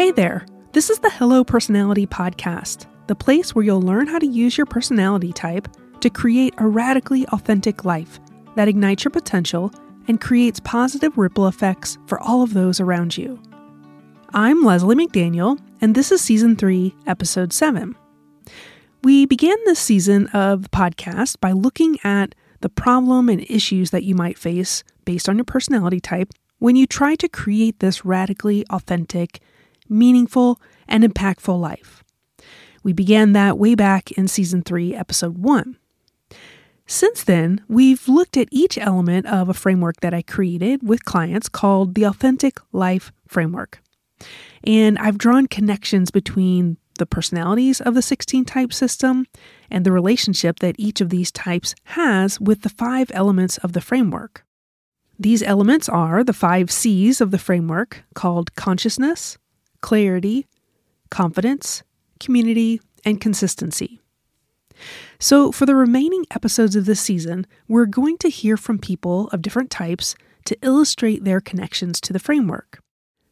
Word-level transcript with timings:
Hey 0.00 0.12
there, 0.12 0.46
this 0.72 0.88
is 0.88 0.98
the 1.00 1.10
Hello 1.10 1.44
Personality 1.44 2.06
Podcast, 2.06 2.86
the 3.06 3.14
place 3.14 3.54
where 3.54 3.66
you'll 3.66 3.82
learn 3.82 4.06
how 4.06 4.18
to 4.18 4.26
use 4.26 4.56
your 4.56 4.64
personality 4.64 5.30
type 5.30 5.68
to 6.00 6.08
create 6.08 6.54
a 6.56 6.66
radically 6.66 7.26
authentic 7.26 7.84
life 7.84 8.18
that 8.56 8.66
ignites 8.66 9.04
your 9.04 9.10
potential 9.10 9.70
and 10.08 10.18
creates 10.18 10.58
positive 10.58 11.18
ripple 11.18 11.48
effects 11.48 11.98
for 12.06 12.18
all 12.18 12.42
of 12.42 12.54
those 12.54 12.80
around 12.80 13.18
you. 13.18 13.38
I'm 14.32 14.62
Leslie 14.62 14.96
McDaniel, 14.96 15.60
and 15.82 15.94
this 15.94 16.10
is 16.10 16.22
Season 16.22 16.56
3, 16.56 16.94
Episode 17.06 17.52
7. 17.52 17.94
We 19.04 19.26
began 19.26 19.58
this 19.66 19.80
season 19.80 20.28
of 20.28 20.62
the 20.62 20.68
podcast 20.70 21.40
by 21.40 21.52
looking 21.52 21.98
at 22.04 22.34
the 22.62 22.70
problem 22.70 23.28
and 23.28 23.44
issues 23.50 23.90
that 23.90 24.04
you 24.04 24.14
might 24.14 24.38
face 24.38 24.82
based 25.04 25.28
on 25.28 25.36
your 25.36 25.44
personality 25.44 26.00
type 26.00 26.32
when 26.58 26.74
you 26.74 26.86
try 26.86 27.16
to 27.16 27.28
create 27.28 27.80
this 27.80 28.06
radically 28.06 28.64
authentic 28.70 29.40
meaningful, 29.90 30.60
and 30.88 31.04
impactful 31.04 31.58
life. 31.58 32.02
We 32.82 32.92
began 32.92 33.32
that 33.32 33.58
way 33.58 33.74
back 33.74 34.10
in 34.12 34.28
Season 34.28 34.62
3, 34.62 34.94
Episode 34.94 35.38
1. 35.38 35.76
Since 36.86 37.22
then, 37.24 37.60
we've 37.68 38.08
looked 38.08 38.36
at 38.36 38.48
each 38.50 38.76
element 38.76 39.26
of 39.26 39.48
a 39.48 39.54
framework 39.54 40.00
that 40.00 40.14
I 40.14 40.22
created 40.22 40.86
with 40.86 41.04
clients 41.04 41.48
called 41.48 41.94
the 41.94 42.04
Authentic 42.04 42.58
Life 42.72 43.12
Framework. 43.28 43.80
And 44.64 44.98
I've 44.98 45.18
drawn 45.18 45.46
connections 45.46 46.10
between 46.10 46.78
the 46.98 47.06
personalities 47.06 47.80
of 47.80 47.94
the 47.94 48.02
16 48.02 48.44
type 48.44 48.72
system 48.72 49.26
and 49.70 49.84
the 49.86 49.92
relationship 49.92 50.58
that 50.58 50.76
each 50.78 51.00
of 51.00 51.10
these 51.10 51.30
types 51.30 51.74
has 51.84 52.40
with 52.40 52.62
the 52.62 52.68
five 52.68 53.10
elements 53.14 53.56
of 53.58 53.72
the 53.72 53.80
framework. 53.80 54.44
These 55.18 55.42
elements 55.42 55.88
are 55.88 56.24
the 56.24 56.32
five 56.32 56.70
C's 56.70 57.20
of 57.20 57.30
the 57.30 57.38
framework 57.38 58.04
called 58.14 58.54
consciousness, 58.54 59.38
clarity, 59.80 60.46
confidence, 61.10 61.82
community, 62.18 62.80
and 63.04 63.20
consistency. 63.20 64.00
So, 65.18 65.52
for 65.52 65.66
the 65.66 65.76
remaining 65.76 66.24
episodes 66.30 66.76
of 66.76 66.86
this 66.86 67.00
season, 67.00 67.46
we're 67.68 67.86
going 67.86 68.16
to 68.18 68.30
hear 68.30 68.56
from 68.56 68.78
people 68.78 69.28
of 69.28 69.42
different 69.42 69.70
types 69.70 70.14
to 70.46 70.56
illustrate 70.62 71.24
their 71.24 71.40
connections 71.40 72.00
to 72.00 72.12
the 72.12 72.18
framework. 72.18 72.80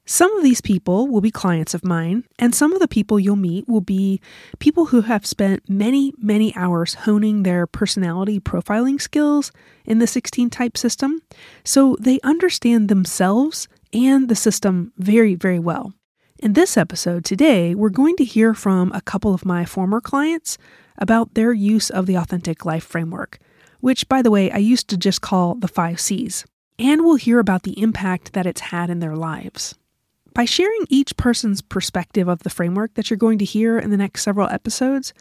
Some 0.04 0.34
of 0.38 0.42
these 0.42 0.62
people 0.62 1.06
will 1.06 1.20
be 1.20 1.30
clients 1.30 1.74
of 1.74 1.84
mine, 1.84 2.24
and 2.38 2.54
some 2.54 2.72
of 2.72 2.80
the 2.80 2.88
people 2.88 3.20
you'll 3.20 3.36
meet 3.36 3.68
will 3.68 3.82
be 3.82 4.22
people 4.58 4.86
who 4.86 5.02
have 5.02 5.26
spent 5.26 5.68
many, 5.68 6.14
many 6.16 6.56
hours 6.56 6.94
honing 6.94 7.42
their 7.42 7.66
personality 7.66 8.40
profiling 8.40 8.98
skills 8.98 9.52
in 9.84 9.98
the 9.98 10.06
16 10.06 10.48
type 10.48 10.78
system, 10.78 11.20
so 11.62 11.94
they 12.00 12.20
understand 12.24 12.88
themselves 12.88 13.68
and 13.92 14.30
the 14.30 14.34
system 14.34 14.92
very, 14.96 15.34
very 15.34 15.58
well. 15.58 15.92
In 16.40 16.52
this 16.52 16.76
episode 16.76 17.24
today, 17.24 17.74
we're 17.74 17.88
going 17.88 18.14
to 18.14 18.24
hear 18.24 18.54
from 18.54 18.92
a 18.92 19.00
couple 19.00 19.34
of 19.34 19.44
my 19.44 19.64
former 19.64 20.00
clients 20.00 20.56
about 20.96 21.34
their 21.34 21.52
use 21.52 21.90
of 21.90 22.06
the 22.06 22.14
Authentic 22.14 22.64
Life 22.64 22.84
Framework, 22.84 23.40
which, 23.80 24.08
by 24.08 24.22
the 24.22 24.30
way, 24.30 24.48
I 24.52 24.58
used 24.58 24.86
to 24.88 24.96
just 24.96 25.20
call 25.20 25.56
the 25.56 25.66
five 25.66 25.98
C's. 25.98 26.44
And 26.78 27.04
we'll 27.04 27.16
hear 27.16 27.40
about 27.40 27.64
the 27.64 27.76
impact 27.82 28.34
that 28.34 28.46
it's 28.46 28.60
had 28.60 28.88
in 28.88 29.00
their 29.00 29.16
lives. 29.16 29.76
By 30.32 30.44
sharing 30.44 30.86
each 30.88 31.16
person's 31.16 31.60
perspective 31.60 32.28
of 32.28 32.44
the 32.44 32.50
framework 32.50 32.94
that 32.94 33.10
you're 33.10 33.16
going 33.16 33.38
to 33.38 33.44
hear 33.44 33.76
in 33.76 33.90
the 33.90 33.96
next 33.96 34.22
several 34.22 34.48
episodes, 34.48 35.12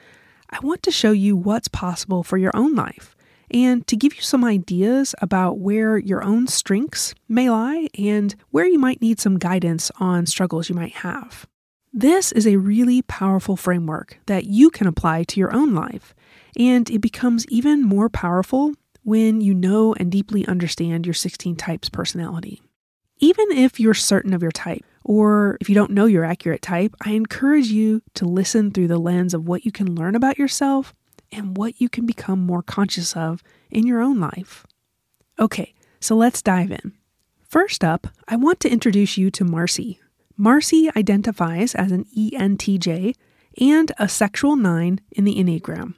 I 0.51 0.59
want 0.59 0.83
to 0.83 0.91
show 0.91 1.13
you 1.13 1.35
what's 1.35 1.67
possible 1.67 2.21
for 2.21 2.37
your 2.37 2.55
own 2.55 2.75
life 2.75 3.16
and 3.51 3.85
to 3.87 3.95
give 3.95 4.15
you 4.15 4.21
some 4.21 4.43
ideas 4.43 5.15
about 5.21 5.59
where 5.59 5.97
your 5.97 6.23
own 6.23 6.47
strengths 6.47 7.13
may 7.27 7.49
lie 7.49 7.87
and 7.97 8.35
where 8.51 8.67
you 8.67 8.79
might 8.79 9.01
need 9.01 9.19
some 9.19 9.37
guidance 9.37 9.91
on 9.99 10.25
struggles 10.25 10.69
you 10.69 10.75
might 10.75 10.93
have. 10.95 11.47
This 11.93 12.31
is 12.31 12.45
a 12.45 12.57
really 12.57 13.01
powerful 13.01 13.55
framework 13.55 14.19
that 14.25 14.45
you 14.45 14.69
can 14.69 14.87
apply 14.87 15.23
to 15.23 15.39
your 15.39 15.53
own 15.53 15.73
life, 15.73 16.13
and 16.57 16.89
it 16.89 16.99
becomes 16.99 17.45
even 17.47 17.81
more 17.81 18.09
powerful 18.09 18.73
when 19.03 19.41
you 19.41 19.53
know 19.53 19.95
and 19.95 20.11
deeply 20.11 20.45
understand 20.47 21.07
your 21.07 21.13
16 21.13 21.55
types 21.55 21.89
personality. 21.89 22.61
Even 23.19 23.51
if 23.51 23.79
you're 23.79 23.93
certain 23.93 24.33
of 24.33 24.43
your 24.43 24.51
type, 24.51 24.85
or 25.03 25.57
if 25.61 25.69
you 25.69 25.75
don't 25.75 25.91
know 25.91 26.05
your 26.05 26.25
accurate 26.25 26.61
type, 26.61 26.93
I 27.03 27.11
encourage 27.11 27.67
you 27.67 28.01
to 28.15 28.25
listen 28.25 28.71
through 28.71 28.89
the 28.89 28.99
lens 28.99 29.33
of 29.33 29.47
what 29.47 29.65
you 29.65 29.71
can 29.71 29.95
learn 29.95 30.13
about 30.13 30.37
yourself 30.37 30.93
and 31.31 31.57
what 31.57 31.79
you 31.79 31.89
can 31.89 32.05
become 32.05 32.39
more 32.39 32.61
conscious 32.61 33.15
of 33.15 33.43
in 33.69 33.85
your 33.85 34.01
own 34.01 34.19
life. 34.19 34.65
Okay, 35.39 35.73
so 35.99 36.15
let's 36.15 36.41
dive 36.41 36.71
in. 36.71 36.93
First 37.47 37.83
up, 37.83 38.07
I 38.27 38.35
want 38.35 38.59
to 38.61 38.69
introduce 38.69 39.17
you 39.17 39.31
to 39.31 39.43
Marcy. 39.45 39.99
Marcy 40.35 40.89
identifies 40.95 41.73
as 41.73 41.91
an 41.91 42.05
ENTJ 42.15 43.15
and 43.59 43.91
a 43.97 44.07
sexual 44.07 44.55
9 44.55 44.99
in 45.11 45.23
the 45.23 45.35
Enneagram. 45.35 45.95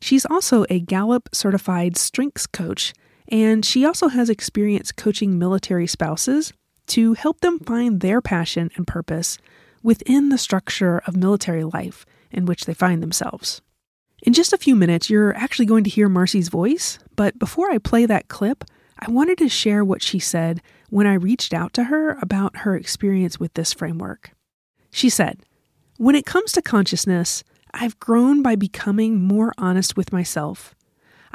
She's 0.00 0.26
also 0.26 0.64
a 0.68 0.80
Gallup 0.80 1.28
certified 1.32 1.96
strengths 1.96 2.46
coach, 2.46 2.92
and 3.28 3.64
she 3.64 3.84
also 3.84 4.08
has 4.08 4.28
experience 4.28 4.92
coaching 4.92 5.38
military 5.38 5.86
spouses 5.86 6.52
to 6.88 7.14
help 7.14 7.40
them 7.40 7.58
find 7.58 8.00
their 8.00 8.20
passion 8.20 8.70
and 8.76 8.86
purpose 8.86 9.38
within 9.82 10.28
the 10.28 10.38
structure 10.38 11.02
of 11.06 11.16
military 11.16 11.64
life 11.64 12.04
in 12.30 12.46
which 12.46 12.64
they 12.64 12.74
find 12.74 13.02
themselves. 13.02 13.62
In 14.24 14.32
just 14.32 14.54
a 14.54 14.58
few 14.58 14.74
minutes, 14.74 15.10
you're 15.10 15.36
actually 15.36 15.66
going 15.66 15.84
to 15.84 15.90
hear 15.90 16.08
Marcy's 16.08 16.48
voice, 16.48 16.98
but 17.14 17.38
before 17.38 17.70
I 17.70 17.76
play 17.76 18.06
that 18.06 18.28
clip, 18.28 18.64
I 18.98 19.10
wanted 19.10 19.36
to 19.36 19.50
share 19.50 19.84
what 19.84 20.00
she 20.00 20.18
said 20.18 20.62
when 20.88 21.06
I 21.06 21.12
reached 21.12 21.52
out 21.52 21.74
to 21.74 21.84
her 21.84 22.12
about 22.22 22.58
her 22.58 22.74
experience 22.74 23.38
with 23.38 23.52
this 23.52 23.74
framework. 23.74 24.30
She 24.90 25.10
said, 25.10 25.40
When 25.98 26.14
it 26.14 26.24
comes 26.24 26.52
to 26.52 26.62
consciousness, 26.62 27.44
I've 27.74 28.00
grown 28.00 28.40
by 28.40 28.56
becoming 28.56 29.20
more 29.20 29.52
honest 29.58 29.94
with 29.94 30.10
myself. 30.10 30.74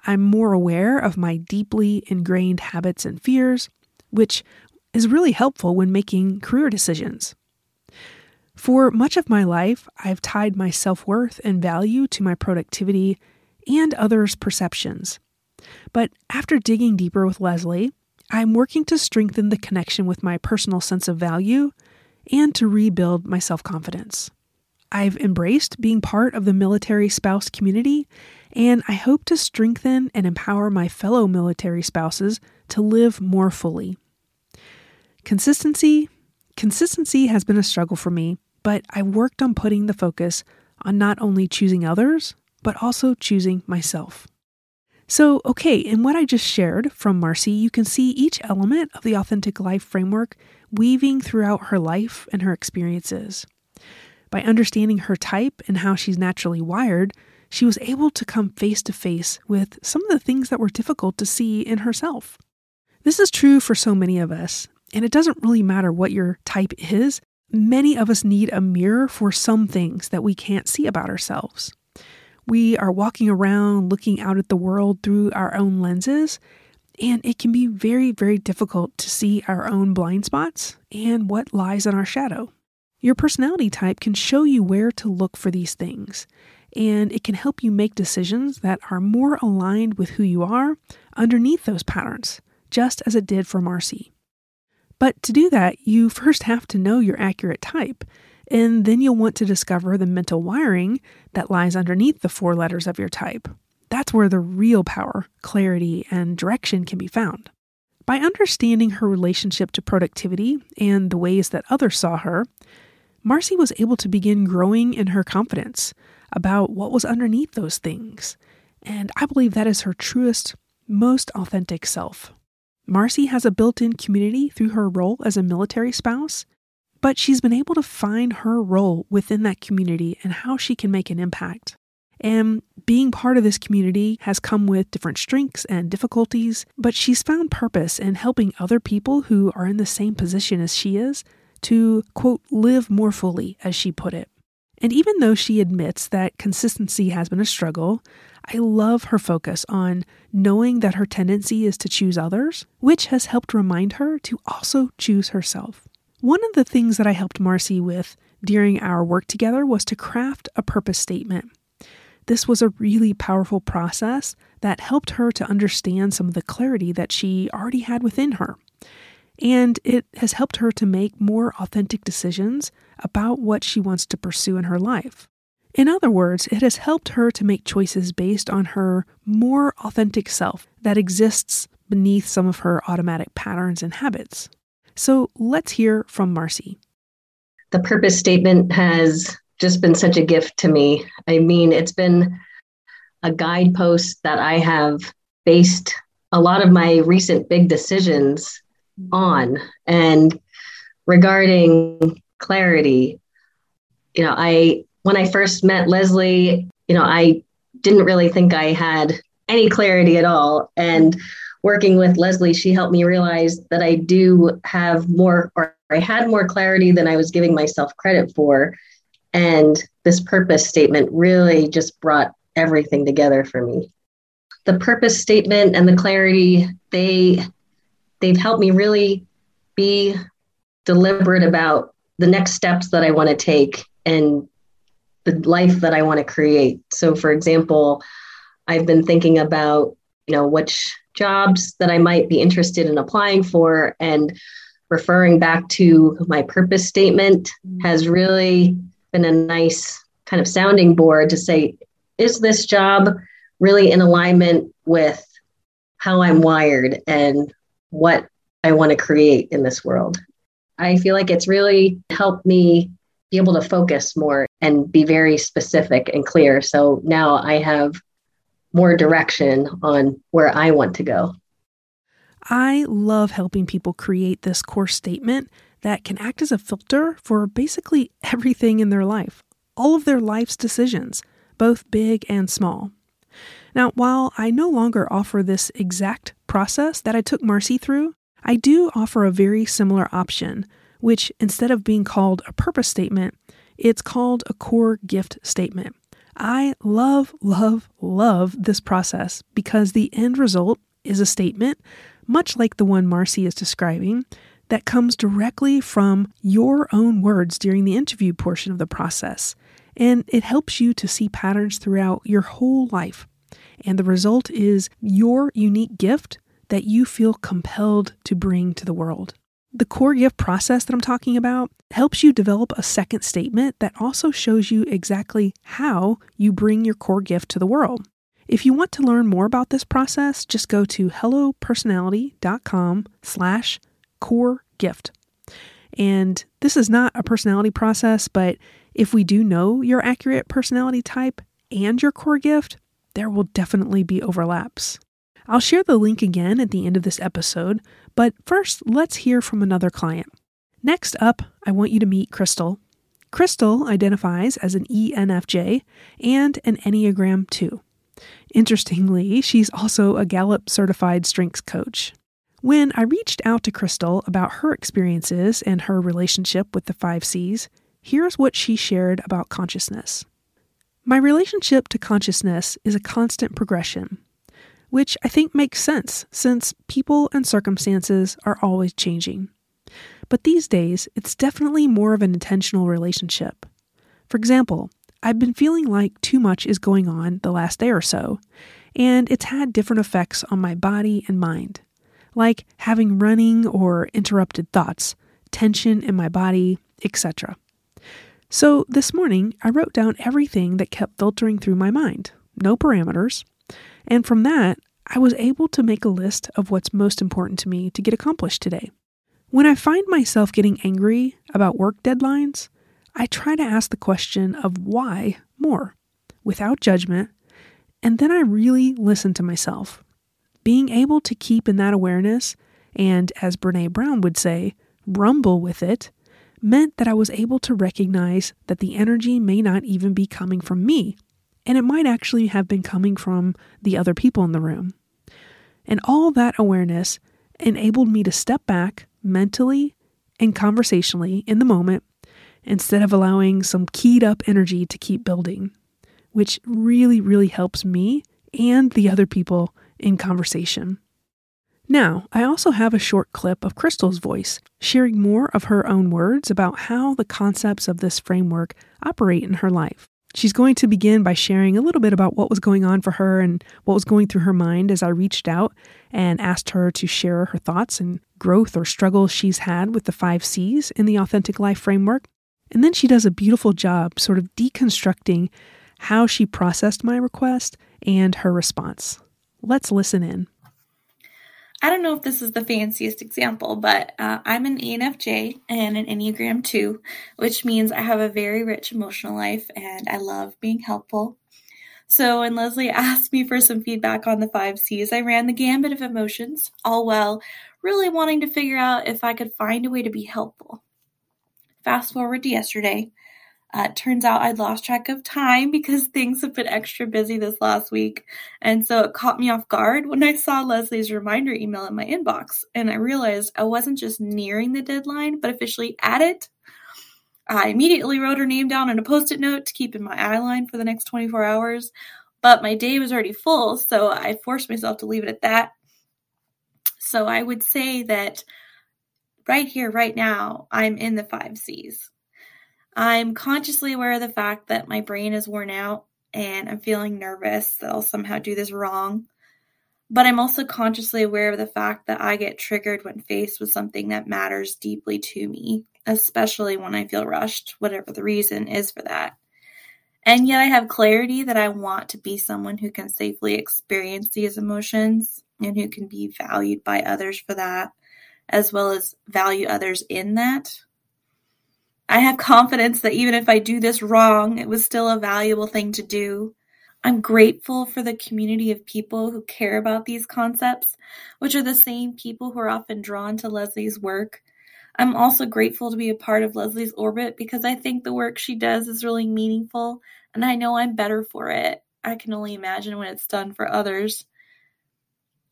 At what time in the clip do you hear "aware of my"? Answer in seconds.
0.53-1.37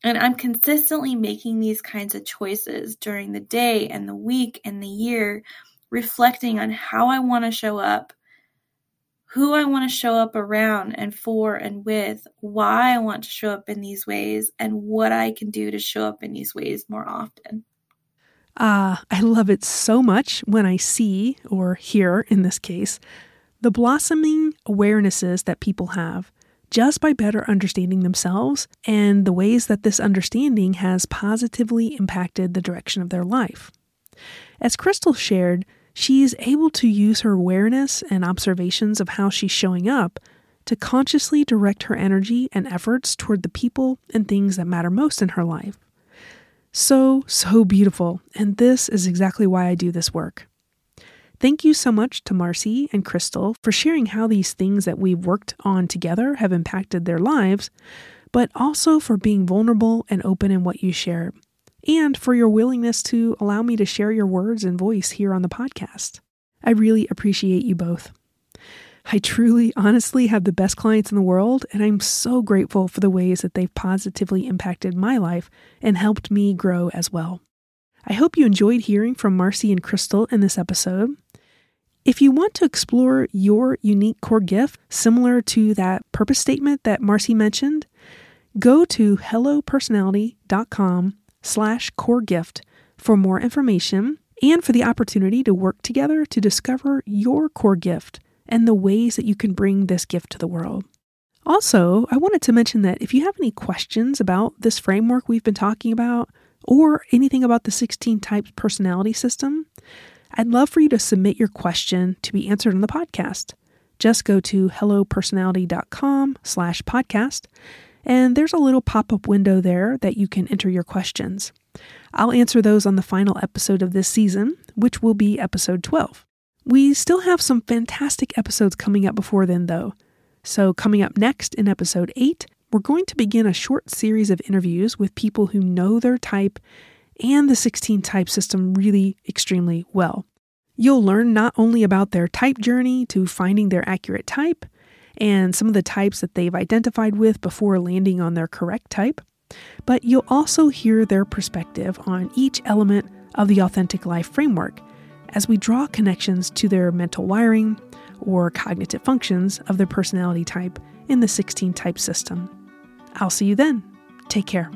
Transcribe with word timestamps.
And 0.02 0.18
I'm 0.18 0.34
consistently 0.34 1.14
making 1.14 1.60
these 1.60 1.82
kinds 1.82 2.16
of 2.16 2.24
choices 2.24 2.96
during 2.96 3.30
the 3.30 3.40
day 3.40 3.86
and 3.88 4.08
the 4.08 4.14
week 4.14 4.60
and 4.64 4.82
the 4.82 4.88
year 4.88 5.44
reflecting 5.90 6.58
on 6.58 6.70
how 6.70 7.08
I 7.08 7.18
want 7.18 7.44
to 7.44 7.50
show 7.50 7.78
up, 7.78 8.12
who 9.26 9.54
I 9.54 9.64
want 9.64 9.88
to 9.88 9.96
show 9.96 10.14
up 10.14 10.34
around 10.34 10.92
and 10.98 11.14
for 11.14 11.54
and 11.54 11.84
with, 11.84 12.26
why 12.40 12.94
I 12.94 12.98
want 12.98 13.24
to 13.24 13.30
show 13.30 13.50
up 13.50 13.68
in 13.68 13.80
these 13.80 14.06
ways, 14.06 14.50
and 14.58 14.82
what 14.82 15.12
I 15.12 15.32
can 15.32 15.50
do 15.50 15.70
to 15.70 15.78
show 15.78 16.06
up 16.06 16.22
in 16.22 16.32
these 16.32 16.54
ways 16.54 16.84
more 16.88 17.08
often. 17.08 17.64
Ah, 18.56 19.00
uh, 19.00 19.04
I 19.10 19.20
love 19.20 19.50
it 19.50 19.64
so 19.64 20.02
much 20.02 20.40
when 20.40 20.66
I 20.66 20.76
see, 20.76 21.36
or 21.48 21.74
hear 21.74 22.24
in 22.28 22.42
this 22.42 22.58
case, 22.58 22.98
the 23.60 23.70
blossoming 23.70 24.54
awarenesses 24.66 25.44
that 25.44 25.60
people 25.60 25.88
have 25.88 26.32
just 26.70 27.00
by 27.00 27.12
better 27.12 27.48
understanding 27.48 28.00
themselves 28.00 28.68
and 28.86 29.24
the 29.24 29.32
ways 29.32 29.66
that 29.66 29.82
this 29.82 29.98
understanding 29.98 30.74
has 30.74 31.06
positively 31.06 31.96
impacted 31.98 32.54
the 32.54 32.60
direction 32.60 33.00
of 33.02 33.10
their 33.10 33.24
life. 33.24 33.70
As 34.60 34.76
Crystal 34.76 35.14
shared, 35.14 35.64
she 35.98 36.22
is 36.22 36.36
able 36.38 36.70
to 36.70 36.86
use 36.86 37.22
her 37.22 37.32
awareness 37.32 38.04
and 38.08 38.24
observations 38.24 39.00
of 39.00 39.08
how 39.08 39.28
she's 39.28 39.50
showing 39.50 39.88
up 39.88 40.20
to 40.64 40.76
consciously 40.76 41.44
direct 41.44 41.82
her 41.82 41.96
energy 41.96 42.48
and 42.52 42.68
efforts 42.68 43.16
toward 43.16 43.42
the 43.42 43.48
people 43.48 43.98
and 44.14 44.28
things 44.28 44.54
that 44.54 44.64
matter 44.64 44.90
most 44.90 45.20
in 45.20 45.30
her 45.30 45.44
life. 45.44 45.76
So, 46.70 47.24
so 47.26 47.64
beautiful, 47.64 48.22
and 48.36 48.58
this 48.58 48.88
is 48.88 49.08
exactly 49.08 49.44
why 49.44 49.66
I 49.66 49.74
do 49.74 49.90
this 49.90 50.14
work. 50.14 50.48
Thank 51.40 51.64
you 51.64 51.74
so 51.74 51.90
much 51.90 52.22
to 52.24 52.34
Marcy 52.34 52.88
and 52.92 53.04
Crystal 53.04 53.56
for 53.60 53.72
sharing 53.72 54.06
how 54.06 54.28
these 54.28 54.54
things 54.54 54.84
that 54.84 55.00
we've 55.00 55.26
worked 55.26 55.56
on 55.64 55.88
together 55.88 56.34
have 56.34 56.52
impacted 56.52 57.06
their 57.06 57.18
lives, 57.18 57.70
but 58.30 58.52
also 58.54 59.00
for 59.00 59.16
being 59.16 59.46
vulnerable 59.46 60.06
and 60.08 60.24
open 60.24 60.52
in 60.52 60.62
what 60.62 60.80
you 60.80 60.92
share 60.92 61.32
and 61.88 62.16
for 62.16 62.34
your 62.34 62.50
willingness 62.50 63.02
to 63.04 63.34
allow 63.40 63.62
me 63.62 63.74
to 63.76 63.86
share 63.86 64.12
your 64.12 64.26
words 64.26 64.62
and 64.62 64.78
voice 64.78 65.12
here 65.12 65.32
on 65.32 65.42
the 65.42 65.48
podcast. 65.48 66.20
I 66.62 66.70
really 66.70 67.08
appreciate 67.10 67.64
you 67.64 67.74
both. 67.74 68.12
I 69.10 69.18
truly, 69.18 69.72
honestly 69.74 70.26
have 70.26 70.44
the 70.44 70.52
best 70.52 70.76
clients 70.76 71.10
in 71.10 71.16
the 71.16 71.22
world, 71.22 71.64
and 71.72 71.82
I'm 71.82 71.98
so 71.98 72.42
grateful 72.42 72.88
for 72.88 73.00
the 73.00 73.08
ways 73.08 73.40
that 73.40 73.54
they've 73.54 73.74
positively 73.74 74.46
impacted 74.46 74.94
my 74.94 75.16
life 75.16 75.48
and 75.80 75.96
helped 75.96 76.30
me 76.30 76.52
grow 76.52 76.90
as 76.90 77.10
well. 77.10 77.40
I 78.06 78.12
hope 78.12 78.36
you 78.36 78.44
enjoyed 78.44 78.82
hearing 78.82 79.14
from 79.14 79.34
Marcy 79.34 79.72
and 79.72 79.82
Crystal 79.82 80.26
in 80.26 80.40
this 80.40 80.58
episode. 80.58 81.16
If 82.04 82.20
you 82.20 82.30
want 82.30 82.52
to 82.54 82.66
explore 82.66 83.28
your 83.32 83.78
unique 83.80 84.20
core 84.20 84.40
gift, 84.40 84.78
similar 84.90 85.40
to 85.42 85.72
that 85.74 86.02
purpose 86.12 86.38
statement 86.38 86.84
that 86.84 87.00
Marcy 87.00 87.32
mentioned, 87.32 87.86
go 88.58 88.84
to 88.86 89.16
hellopersonality.com 89.16 91.14
slash 91.42 91.90
core 91.96 92.20
gift 92.20 92.62
for 92.96 93.16
more 93.16 93.40
information 93.40 94.18
and 94.42 94.62
for 94.62 94.72
the 94.72 94.84
opportunity 94.84 95.42
to 95.42 95.54
work 95.54 95.82
together 95.82 96.24
to 96.26 96.40
discover 96.40 97.02
your 97.06 97.48
core 97.48 97.76
gift 97.76 98.20
and 98.48 98.66
the 98.66 98.74
ways 98.74 99.16
that 99.16 99.24
you 99.24 99.34
can 99.34 99.52
bring 99.52 99.86
this 99.86 100.04
gift 100.04 100.30
to 100.30 100.38
the 100.38 100.46
world. 100.46 100.84
Also, 101.44 102.06
I 102.10 102.16
wanted 102.18 102.42
to 102.42 102.52
mention 102.52 102.82
that 102.82 103.00
if 103.00 103.14
you 103.14 103.24
have 103.24 103.36
any 103.38 103.50
questions 103.50 104.20
about 104.20 104.54
this 104.58 104.78
framework 104.78 105.28
we've 105.28 105.44
been 105.44 105.54
talking 105.54 105.92
about 105.92 106.28
or 106.64 107.02
anything 107.12 107.42
about 107.42 107.64
the 107.64 107.70
16 107.70 108.20
types 108.20 108.52
personality 108.54 109.12
system, 109.12 109.66
I'd 110.34 110.48
love 110.48 110.68
for 110.68 110.80
you 110.80 110.88
to 110.90 110.98
submit 110.98 111.38
your 111.38 111.48
question 111.48 112.16
to 112.22 112.32
be 112.32 112.48
answered 112.48 112.74
on 112.74 112.82
the 112.82 112.86
podcast. 112.86 113.54
Just 113.98 114.24
go 114.24 114.40
to 114.40 114.68
hellopersonality.com 114.68 116.36
slash 116.42 116.82
podcast 116.82 117.46
and 118.08 118.34
there's 118.34 118.54
a 118.54 118.58
little 118.58 118.80
pop 118.80 119.12
up 119.12 119.28
window 119.28 119.60
there 119.60 119.98
that 119.98 120.16
you 120.16 120.26
can 120.26 120.48
enter 120.48 120.70
your 120.70 120.82
questions. 120.82 121.52
I'll 122.14 122.32
answer 122.32 122.62
those 122.62 122.86
on 122.86 122.96
the 122.96 123.02
final 123.02 123.38
episode 123.42 123.82
of 123.82 123.92
this 123.92 124.08
season, 124.08 124.56
which 124.74 125.02
will 125.02 125.14
be 125.14 125.38
episode 125.38 125.82
12. 125.82 126.24
We 126.64 126.94
still 126.94 127.20
have 127.20 127.40
some 127.40 127.60
fantastic 127.60 128.36
episodes 128.36 128.74
coming 128.74 129.06
up 129.06 129.14
before 129.14 129.46
then, 129.46 129.66
though. 129.66 129.92
So, 130.42 130.72
coming 130.72 131.02
up 131.02 131.18
next 131.18 131.54
in 131.54 131.68
episode 131.68 132.12
8, 132.16 132.46
we're 132.72 132.80
going 132.80 133.04
to 133.06 133.16
begin 133.16 133.46
a 133.46 133.52
short 133.52 133.90
series 133.90 134.30
of 134.30 134.40
interviews 134.46 134.98
with 134.98 135.14
people 135.14 135.48
who 135.48 135.60
know 135.60 136.00
their 136.00 136.18
type 136.18 136.58
and 137.22 137.48
the 137.48 137.56
16 137.56 138.02
type 138.02 138.28
system 138.28 138.74
really 138.74 139.16
extremely 139.28 139.84
well. 139.92 140.24
You'll 140.76 141.02
learn 141.02 141.32
not 141.32 141.54
only 141.56 141.82
about 141.82 142.12
their 142.12 142.28
type 142.28 142.58
journey 142.58 143.04
to 143.06 143.26
finding 143.26 143.68
their 143.68 143.86
accurate 143.88 144.26
type 144.26 144.64
and 145.18 145.54
some 145.54 145.68
of 145.68 145.74
the 145.74 145.82
types 145.82 146.20
that 146.20 146.34
they've 146.34 146.54
identified 146.54 147.16
with 147.16 147.40
before 147.40 147.78
landing 147.78 148.20
on 148.20 148.34
their 148.34 148.48
correct 148.48 148.90
type, 148.90 149.20
but 149.86 150.04
you'll 150.04 150.24
also 150.28 150.68
hear 150.68 151.04
their 151.04 151.24
perspective 151.24 151.98
on 152.06 152.30
each 152.34 152.60
element 152.64 153.10
of 153.34 153.48
the 153.48 153.60
Authentic 153.60 154.06
Life 154.06 154.30
framework 154.30 154.80
as 155.30 155.48
we 155.48 155.56
draw 155.56 155.86
connections 155.86 156.50
to 156.50 156.68
their 156.68 156.90
mental 156.90 157.26
wiring 157.26 157.78
or 158.20 158.50
cognitive 158.50 159.02
functions 159.02 159.60
of 159.68 159.78
their 159.78 159.86
personality 159.86 160.44
type 160.44 160.78
in 161.08 161.20
the 161.20 161.28
16 161.28 161.72
type 161.72 161.98
system. 161.98 162.50
I'll 163.16 163.30
see 163.30 163.46
you 163.46 163.54
then. 163.54 163.82
Take 164.28 164.46
care. 164.46 164.70